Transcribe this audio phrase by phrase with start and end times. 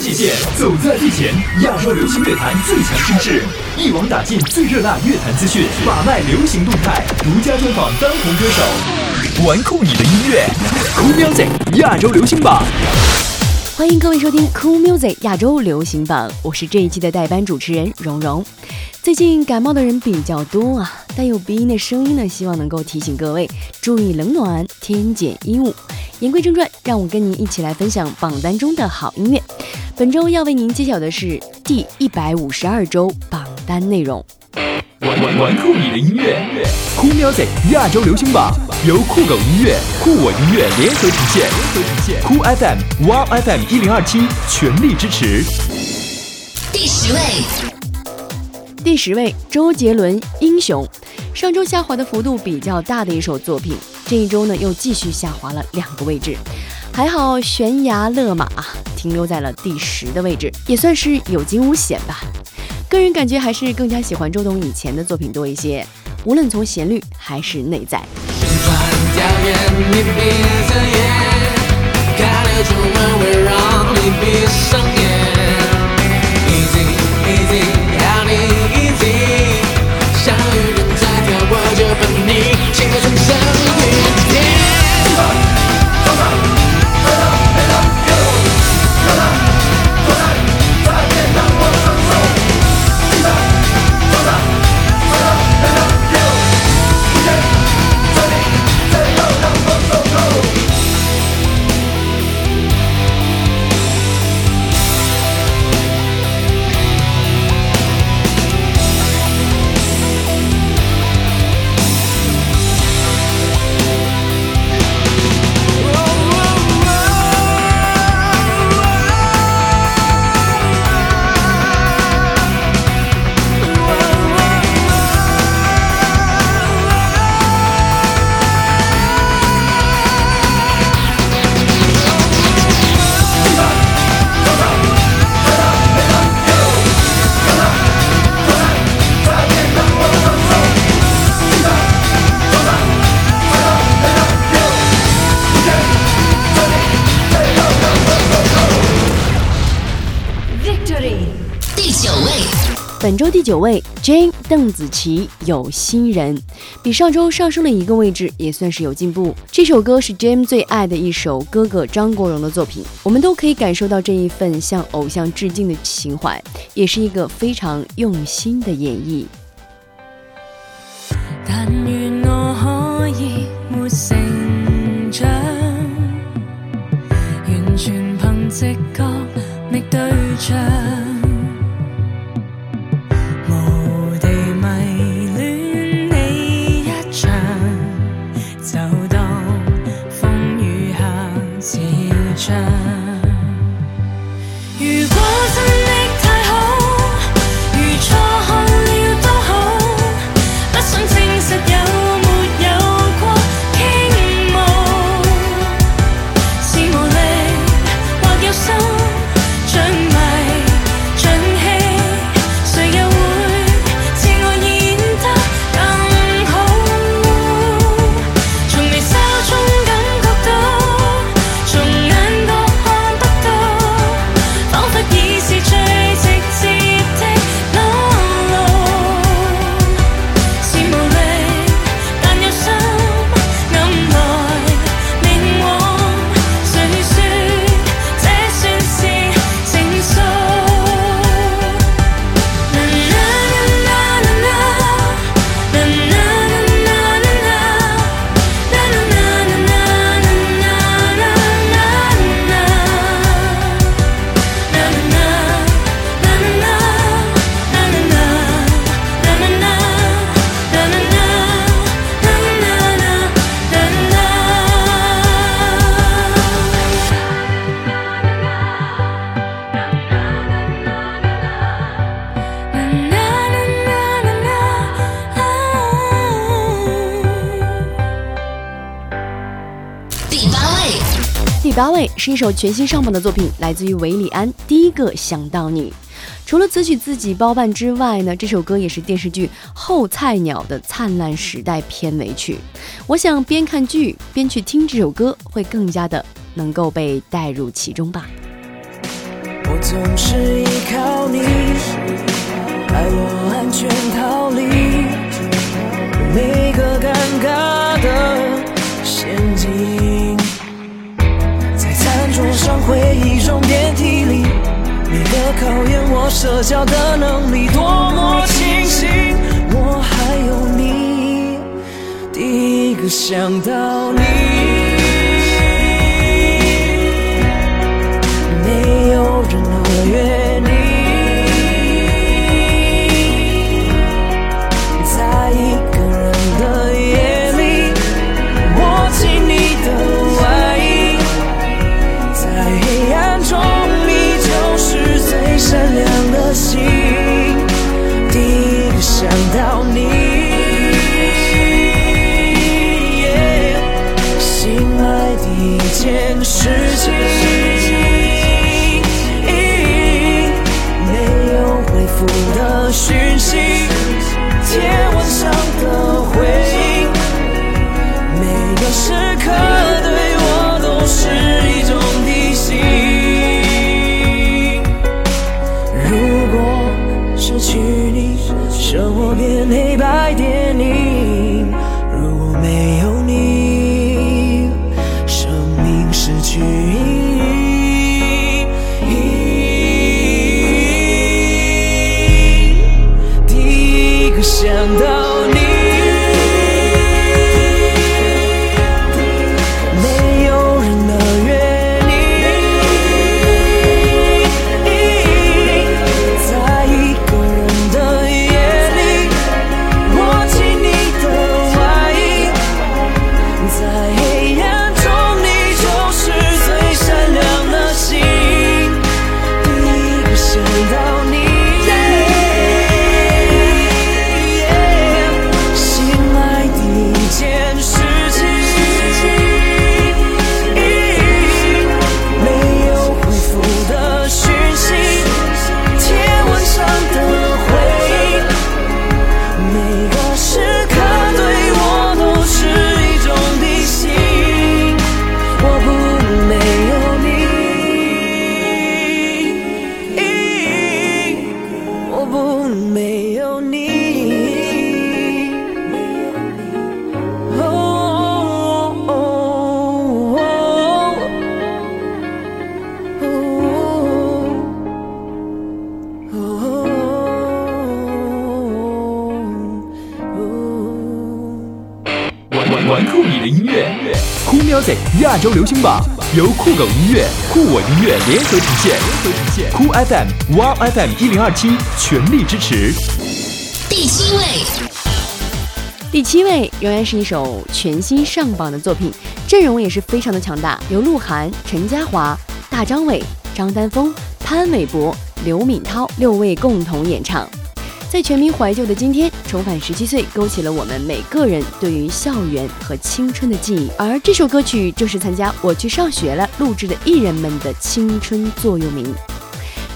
[0.00, 3.42] 界限，走在最前，亚洲流行乐坛最强声势，
[3.76, 10.46] 一网打尽最热辣乐坛资讯，把脉流行动态，独家专访当红歌手，玩酷你的音乐
[10.96, 12.64] ，Cool Music 亚洲流行榜。
[13.76, 18.42] 欢迎各位收听 Cool Music 亚洲流行榜，我是这一期的代班主持人蓉蓉。
[19.02, 23.48] 最近感冒的人比较多啊，带有鼻音的声音呢，希望能够提醒各位
[23.80, 25.74] 注意冷暖，添减衣物。
[26.20, 29.42] 言归正传，让我跟您一起来分享榜单中的好音乐。
[29.96, 34.24] 本周要为您揭晓的是第一百五十二周榜单内容。
[35.00, 36.38] 玩玩玩酷你的音乐
[36.98, 38.54] ，Cool Music 亚洲流行榜
[38.86, 42.22] 由酷狗音乐、酷我音乐联合呈现，联合呈现。
[42.22, 45.42] 酷 FM、Wow FM 一零二七全力支持。
[46.70, 47.18] 第十位，
[48.82, 50.82] 第十位，周杰伦《英雄》，
[51.38, 53.76] 上周下滑的幅度比较大的一首作品，
[54.06, 56.34] 这一周呢又继续下滑了两个位置，
[56.92, 58.48] 还好悬崖勒马，
[58.96, 62.20] 停留在了第十的位置，也算是有惊无险吧。
[62.88, 65.86] 个人感觉还是更加喜欢周董以前的作品多一些，
[66.24, 68.02] 无论从旋律还是内在。
[74.20, 75.09] 闭上眼。
[153.20, 156.40] 周第九位，Jane 邓紫棋有心人，
[156.82, 159.36] 比上周上升了一个位置，也算是有进步。
[159.52, 166.42] 这首歌是 Jane 最爱的一首哥哥张国荣的作品，我们都可以感受到这一份向偶像致敬的情怀，
[166.72, 169.26] 也是一个非常用心的演绎。
[171.46, 175.28] 但願我可以沒成長，
[177.10, 179.02] 完全憑直覺
[179.70, 180.00] 覓對
[180.38, 180.56] 象，
[282.20, 285.90] 是一首全新上榜的作品，来自于韦礼安，《第一个想到你》。
[286.44, 292.58] 除了词曲自己包办之外呢，这首歌也是电视剧《后菜鸟》的灿烂时代片尾曲。
[293.06, 296.22] 我想边看剧边去听这首歌，会更加的
[296.52, 298.26] 能够被带入其中吧。
[299.64, 301.38] 我总是依靠你，
[302.88, 304.60] 爱我安全逃离
[306.34, 307.08] 每个尴
[307.42, 308.04] 尬的
[309.02, 310.19] 陷阱。
[312.32, 314.44] 桌上、回忆中、电梯里，
[315.10, 319.36] 你的考验我社交的能力，多么庆幸
[319.72, 321.58] 我还有你。
[322.32, 324.20] 第一个想到你，
[475.20, 476.02] 亚洲流行榜
[476.34, 479.70] 由酷狗音乐、酷我音乐联合呈现，联合呈现。
[479.72, 482.90] 酷 FM、Wow FM 一零二七全力支持。
[483.90, 484.44] 第七位，
[486.10, 489.12] 第七位仍然是一首全新上榜的作品，
[489.46, 492.34] 阵容也是非常的强大，由鹿晗、陈嘉华、
[492.70, 493.22] 大张伟、
[493.54, 497.46] 张丹峰、潘玮柏、刘敏涛六位共同演唱。
[498.10, 503.88] 在全民怀旧的今天，重返十七岁，勾起了我们每个人对于校园和青春的记忆。
[503.96, 509.14] 而这首歌曲就是参加《我去上学了》录制的艺人们的青春座右铭。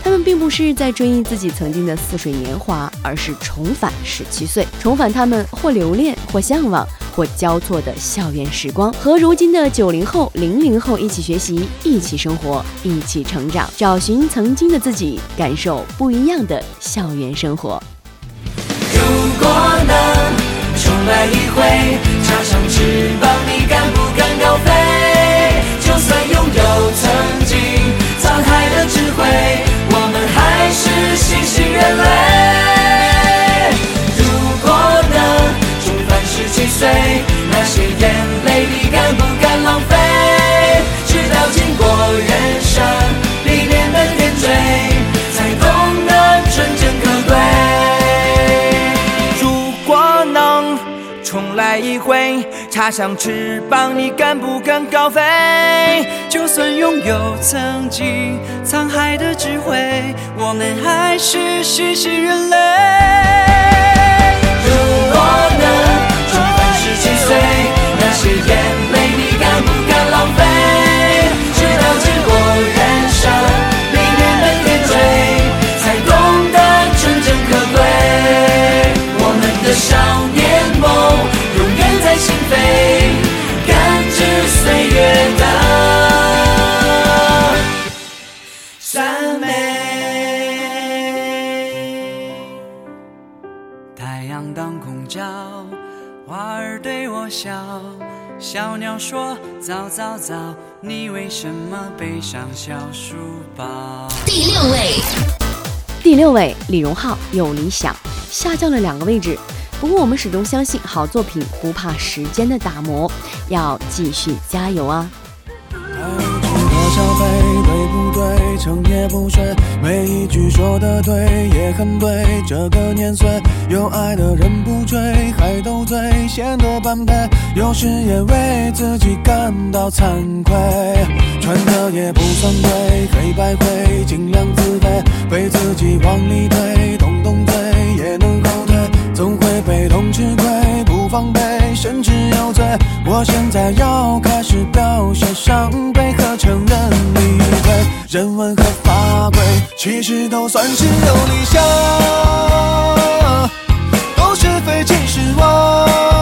[0.01, 17.83] 他们并不是在追忆自己曾经的似水年华，而是重返十七岁，重返他们或留恋、或向往、或交错的校园时光，和如今的九零后、零零后一起学习、一起生活、一起成长，找寻曾经的自己，感受不一样的校园生活。
[19.45, 19.53] 果
[19.87, 19.93] 能
[20.81, 21.61] 重来一回，
[22.25, 22.81] 插上翅
[23.21, 24.73] 膀，你敢不敢高飞？
[25.81, 26.63] 就算拥有
[26.97, 27.03] 曾
[27.45, 27.53] 经
[28.23, 29.21] 沧海的智慧，
[29.91, 30.37] 我们还
[30.73, 30.83] 是
[31.17, 32.05] 新兴人类。
[34.17, 34.23] 如
[34.65, 34.67] 果
[35.13, 35.17] 能
[35.85, 36.89] 重返十七岁，
[37.51, 38.03] 那些眼
[38.47, 39.93] 泪你敢不敢浪费？
[41.07, 42.33] 直到经过人
[42.63, 42.83] 生
[52.85, 56.07] 插上翅膀，你敢不敢高飞？
[56.29, 63.24] 就算拥有曾经沧海的智慧，我们还是新兴人类。
[99.75, 103.17] 早早早，你为什么背上小书
[103.57, 104.07] 包？
[104.25, 105.01] 第六位，
[106.01, 107.93] 第六位，李荣浩有理想，
[108.31, 109.37] 下降了两个位置。
[109.81, 113.11] 不过我们始终相信，好作品不怕时间的打磨，
[113.49, 115.11] 要继续加油啊！
[117.95, 118.59] 不对？
[118.59, 119.43] 成也不睡，
[119.83, 122.25] 每一句说的对，也很对。
[122.47, 123.29] 这个年岁，
[123.69, 124.99] 有爱的人不追，
[125.37, 125.97] 还斗嘴，
[126.29, 127.13] 显得般配。
[127.55, 130.55] 有时也为自己感到惭愧，
[131.41, 137.55] 穿的也不算对，黑白灰，尽量自卑，被自己往里推，动动嘴
[137.97, 138.77] 也能后退，
[139.85, 141.41] 被动吃亏，不防备，
[141.75, 142.65] 甚至有罪。
[143.05, 147.71] 我现在要开始表现伤悲和承认理亏，
[148.09, 149.39] 人文和法规
[149.77, 151.63] 其实都算是有理想，
[154.17, 156.14] 都是非其实我，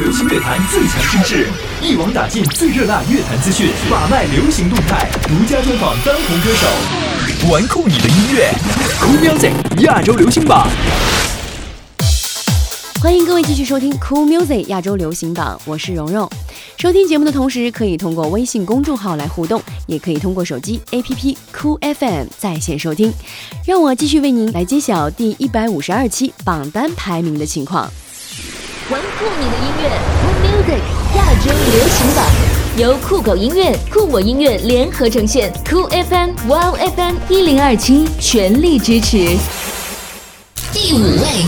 [0.00, 1.46] 流行乐坛最强声势，
[1.82, 8.50] 一网打尽最热辣乐坛资讯，把脉流行动态，独家专访当红歌手，玩酷你的音乐
[8.98, 10.66] ，Cool Music 亚洲流行榜。
[12.98, 16.26] 欢迎各位继续收听 Cool Music 亚洲流行榜，我是蓉蓉。
[16.78, 23.12] 收听节目的同时，可以通过微信公众号来互动，也可以通过手机 APP Cool FM 在线收听。
[23.66, 27.90] 让我继续为您来揭晓第一百五十二期榜单排名的情况。
[28.90, 29.88] 玩酷你的音乐
[30.20, 30.82] ，Cool Music
[31.16, 32.26] 亚洲流行榜，
[32.76, 39.38] 由酷狗音乐、酷我音乐联合呈现，酷 FM、Wow FM 一零二七全力支持。
[40.72, 41.46] 第五位，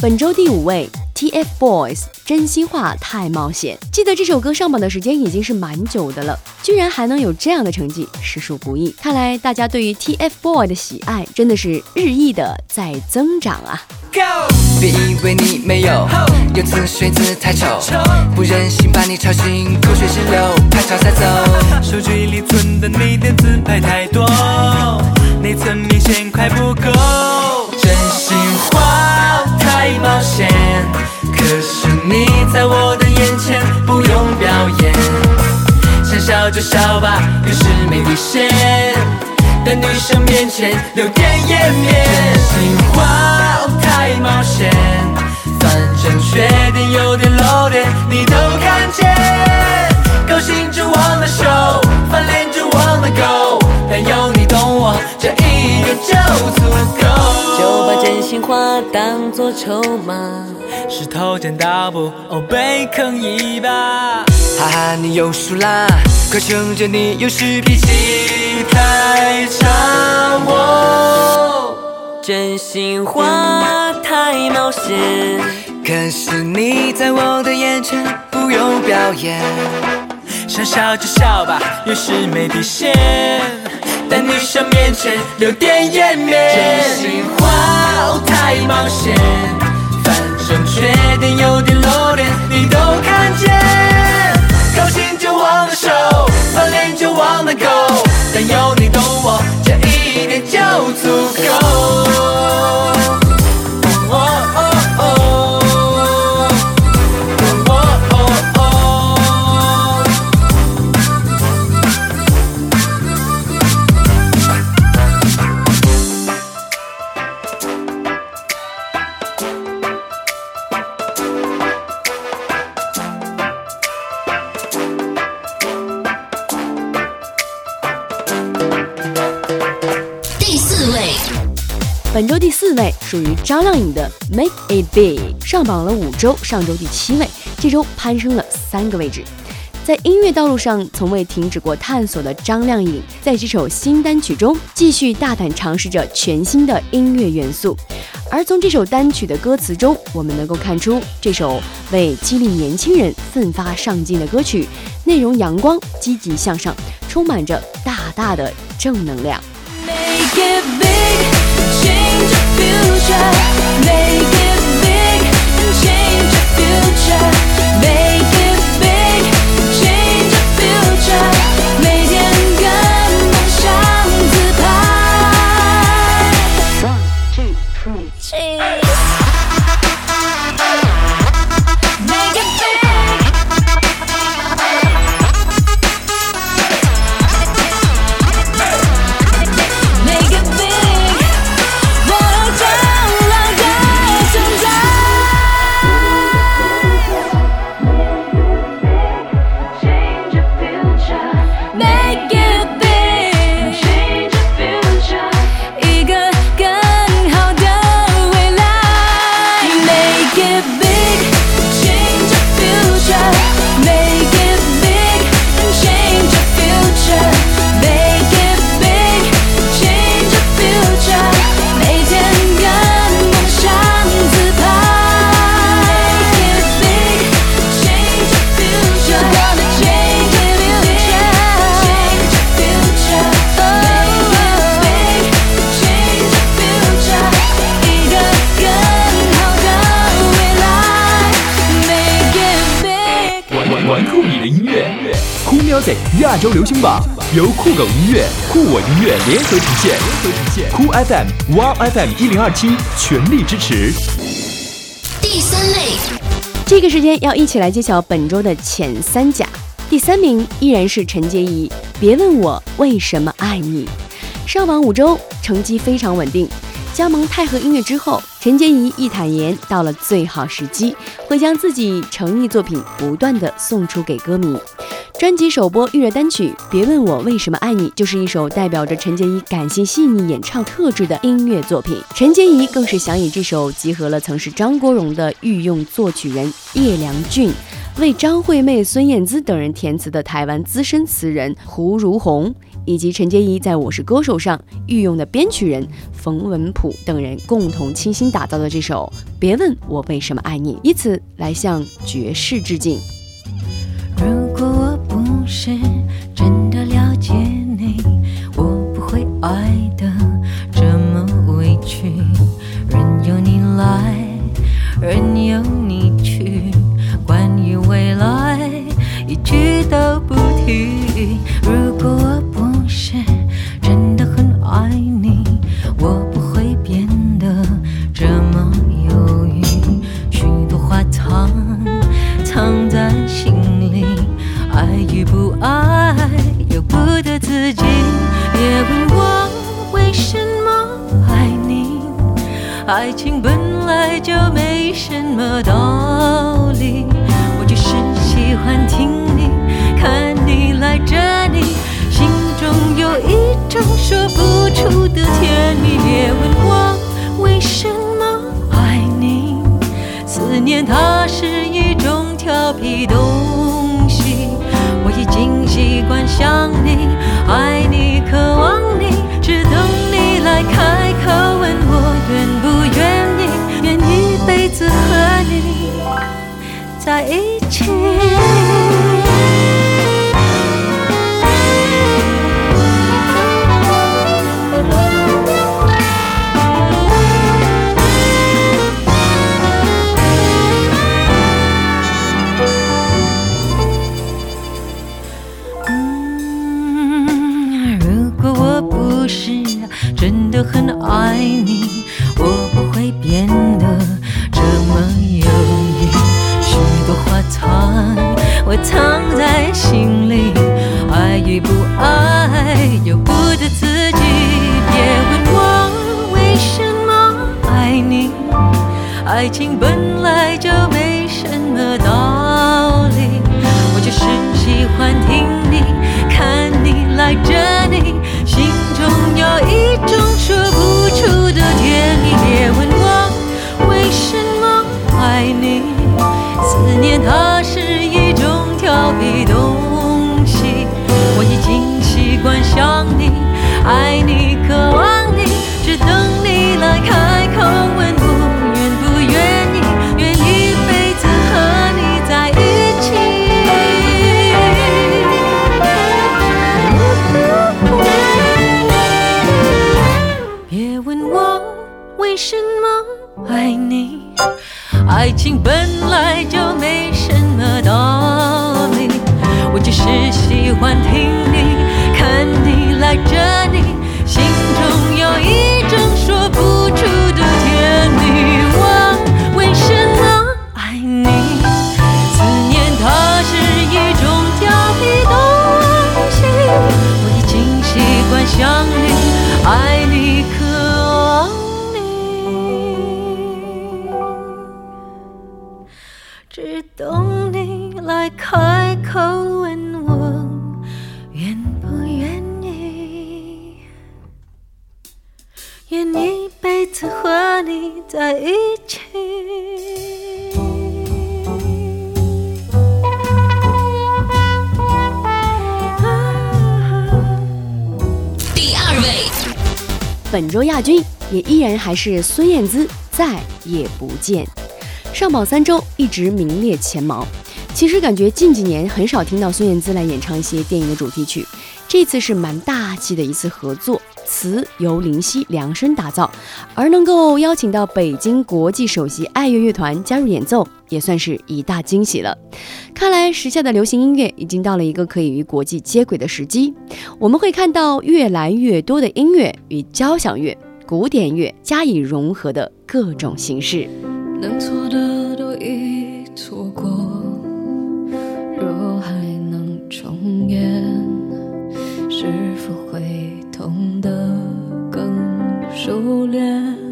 [0.00, 0.88] 本周第五位
[1.30, 3.78] ，TFBOYS 真心话太冒险。
[3.92, 8.90] 记得这首歌上榜的时间已经是蛮久的了，居然还能有这样的成绩，实属不易。
[9.00, 13.80] 看来大家对于 TFBOYS 的喜爱真的是日益的在增长啊
[14.12, 14.20] ！Go，！
[14.80, 16.08] 别以为你没有，
[16.54, 17.78] 有次水姿太丑，
[18.34, 21.24] 不忍心把你吵醒，口水直流，拍照撒走。
[21.82, 24.26] 手机里存的你的自拍太多，
[25.40, 26.90] 内存明显快不够。
[27.80, 28.36] 真心
[28.70, 30.48] 话太冒险，
[31.42, 34.48] 可是你在我的眼前不用表
[34.80, 34.94] 演，
[36.04, 38.48] 想笑就笑吧，有时没底线，
[39.66, 42.06] 在女生面前有点颜面。
[42.38, 44.70] 心话太冒险，
[45.58, 45.70] 反
[46.00, 49.12] 正缺点有点露点，你都看见。
[50.28, 51.44] 高兴就忘了手，
[52.10, 53.58] 翻脸就忘了狗，
[53.90, 54.31] 但有
[58.52, 60.44] 话当作筹码。
[60.86, 63.70] 石头剪刀布，哦，被坑一把。
[64.58, 65.86] 哈哈，你又输啦！
[66.30, 70.38] 快承认你有时脾气太差。
[70.44, 74.82] 我真心话太冒险，
[75.82, 79.42] 可是你在我的眼前不用表演，
[80.46, 82.92] 想笑就笑吧，有时没底线，
[84.12, 86.54] 在女生面前留点颜面。
[86.54, 89.16] 真心话哦太冒险，
[90.04, 90.14] 反
[90.46, 90.82] 正缺
[91.18, 93.50] 点有点漏点，你都看见。
[94.76, 95.88] 高兴就忘了收，
[96.54, 97.66] 翻脸就忘了狗，
[98.34, 100.58] 但有你懂我，这一点就
[101.00, 101.08] 足
[101.48, 103.21] 够。
[133.12, 137.28] 属于张靓颖的《Make It Big》，上榜了五周，上周第七位，
[137.60, 139.22] 这周攀升了三个位置。
[139.84, 147.76] 在音乐道路上从未停止过探索的张靓颖，在这首新单曲中继续大胆尝试着全新的音乐元素。
[148.30, 154.66] 而从这首单曲的歌词中，我们能够看出，这首为激励年轻人奋发上进的歌曲，
[155.04, 156.74] 内容阳光、积极向上，
[157.10, 159.38] 充满着大大的正能量。
[159.84, 161.31] Make it big,
[162.82, 163.14] 每着
[163.86, 164.41] 泪
[246.20, 247.02] 亚洲流行榜
[247.34, 250.70] 由酷狗音乐、酷我音乐联合呈现，联合呈现。
[250.70, 253.90] 酷 FM、Wow FM 一零二七全力支持。
[255.22, 255.96] 第三类，
[256.66, 259.46] 这个时间要一起来揭晓本周的前三甲。
[259.88, 261.66] 第三名依然是陈洁仪，
[261.98, 263.86] 《别问我为什么爱你》，
[264.46, 266.46] 上榜五周，成绩非常稳定。
[266.92, 270.94] 加盟太和音乐之后，陈洁仪一坦言，到了最好时机，
[271.26, 274.54] 会将自己诚意作品不断的送出给歌迷。
[275.22, 281.96] 专辑首播预热单曲《别问我为什么爱你》就是一首代表着陈洁仪感性细腻演唱特质的音乐作品。
[282.12, 287.52] 陈洁仪更是想以这首集合了曾是张国荣的御用作曲人叶良俊。
[288.00, 292.52] 为张惠妹、孙燕姿等人填词的台湾资深词人胡如红，
[292.84, 299.08] 以及陈洁仪在《我是歌手》上御用的编曲人冯文谱等人共同倾心打造的这首
[299.38, 302.98] 《别问我为什么爱你》，以此来向爵士致敬。
[305.46, 305.70] 是
[306.34, 308.02] 真的了解你，
[308.56, 308.62] 我
[308.94, 310.10] 不会爱的
[310.70, 311.26] 这么
[311.56, 312.12] 委屈。
[312.88, 314.14] 任由你来，
[315.00, 316.70] 任由你去，
[317.26, 318.70] 关于未来
[319.26, 320.20] 一句都
[337.22, 337.84] 的自己。
[338.52, 339.48] 别问我
[339.92, 340.70] 为什么
[341.28, 342.00] 爱你，
[342.86, 347.06] 爱情本来就没什么道理。
[347.58, 349.48] 我就是喜欢听你，
[349.98, 351.16] 看你赖着
[351.52, 351.62] 你，
[352.10, 352.28] 心
[352.60, 355.96] 中有一种说不出的甜蜜。
[355.98, 356.98] 别问我
[357.40, 358.22] 为什么
[358.72, 359.62] 爱你。
[360.26, 363.06] 思念它是一种调皮
[366.38, 367.08] 想你，
[367.46, 369.72] 爱你，渴望你，只等
[370.10, 371.92] 你来开口问我
[372.30, 372.64] 愿不
[372.96, 373.00] 愿
[373.38, 373.40] 意，
[373.82, 374.10] 愿一
[374.46, 374.92] 辈子和
[375.44, 375.52] 你
[376.98, 378.31] 在一起。
[400.62, 401.01] 恨
[520.32, 520.98] 本周亚军
[521.30, 524.46] 也依然还是孙燕姿，再也不见。
[525.12, 527.26] 上榜三周一直名列前茅。
[527.74, 531.46] 其实感觉近几年很少听到孙燕姿来演唱一些电影的主题曲，
[531.86, 536.30] 这次是蛮大气的一次合作，词由林夕量身打造，
[536.74, 542.36] 而能够邀请到北京国际首席爱乐乐团加入演奏，也算是一大惊喜了。
[542.94, 546.72] 看来时下的流行音乐已经到了一个可以与国际接轨的时机，
[547.18, 550.56] 我们会看到越来越多的音乐与交响乐、
[550.86, 553.88] 古典乐加以融合的各种形式。
[554.40, 556.84] 能错的都已错过，
[558.58, 559.12] 若还
[559.50, 560.82] 能重演，
[566.02, 566.91] 留恋。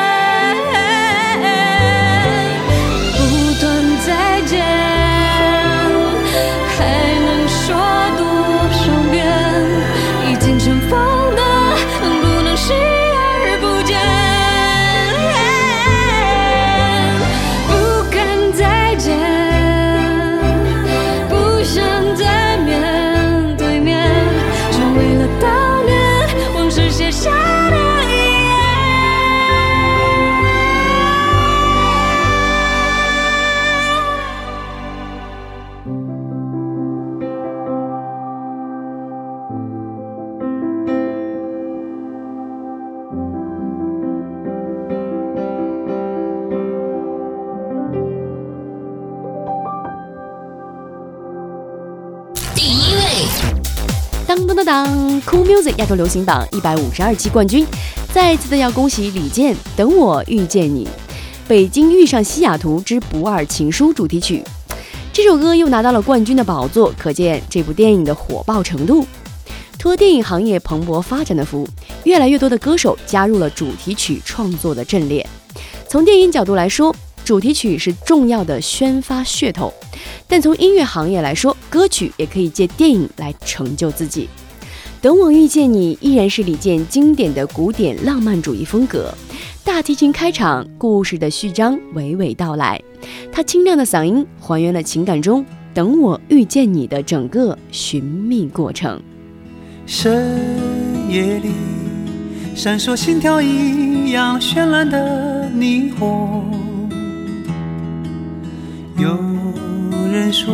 [25.39, 27.31] 悼念往事写下
[27.69, 28.51] 的遗言。
[52.53, 53.01] 第一位，
[54.27, 57.65] 当当当当，Cool Music 亚洲流行榜一百五十二期冠军，
[58.13, 60.85] 再次的要恭喜李健《等我遇见你》，
[61.47, 64.43] 北京遇上西雅图之不二情书主题曲。
[65.13, 69.05] 这首歌又拿到了冠军的宝座，可见这部电影的火爆程度。
[69.77, 71.67] 托电影行业蓬勃发展的福，
[72.03, 75.27] 越来越多的歌手加入了主题曲创作的阵列。
[75.89, 79.73] 从电影角度来说，主题曲是重要的宣发噱头，
[80.27, 84.29] 但从音乐行业来说，歌曲也可以借电影来成就自己。
[85.01, 89.11] 等我遇见你依然是李健经典的古典浪漫主义风格，
[89.65, 92.79] 大提琴开场，故事的序章娓娓道来，
[93.31, 99.01] 他清亮的嗓音还原了情感中等我遇见你的整个寻觅过程。
[99.87, 100.37] 深
[101.09, 101.49] 夜里
[102.53, 106.45] 闪烁心跳一样绚烂的霓虹。
[108.99, 109.17] 有
[110.11, 110.53] 人说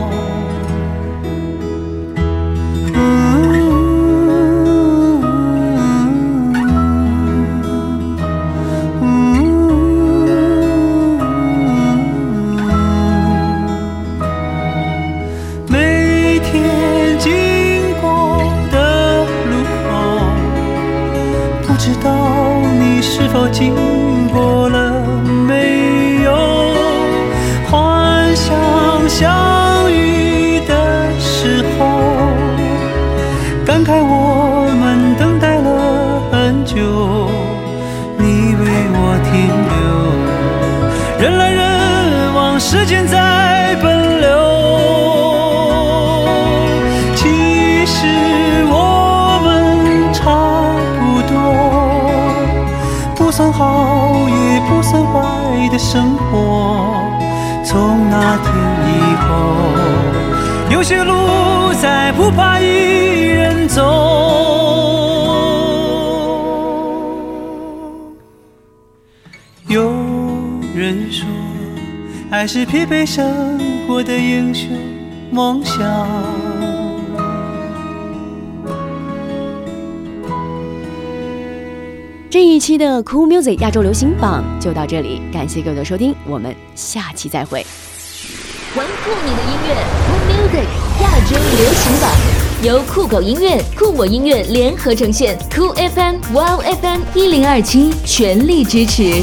[23.53, 23.90] 你
[55.91, 57.03] 生活。
[57.65, 58.49] 从那天
[58.87, 59.27] 以后，
[60.71, 63.81] 有些路再不怕一人走。
[69.67, 69.91] 有
[70.73, 71.27] 人说，
[72.29, 74.69] 爱是疲惫生活的英雄
[75.29, 75.77] 梦想。
[82.31, 87.65] 这一期的 Cool Music 亚洲流行榜就到这里，感谢各位的收听，我们下期再会。
[88.73, 89.75] 玩酷你的音乐
[90.07, 90.63] ，Cool Music
[91.01, 92.09] 亚洲流行榜
[92.63, 99.21] 由酷狗音乐、酷我音乐联合呈现，酷 FM、Wow FM 一零二七全力支持。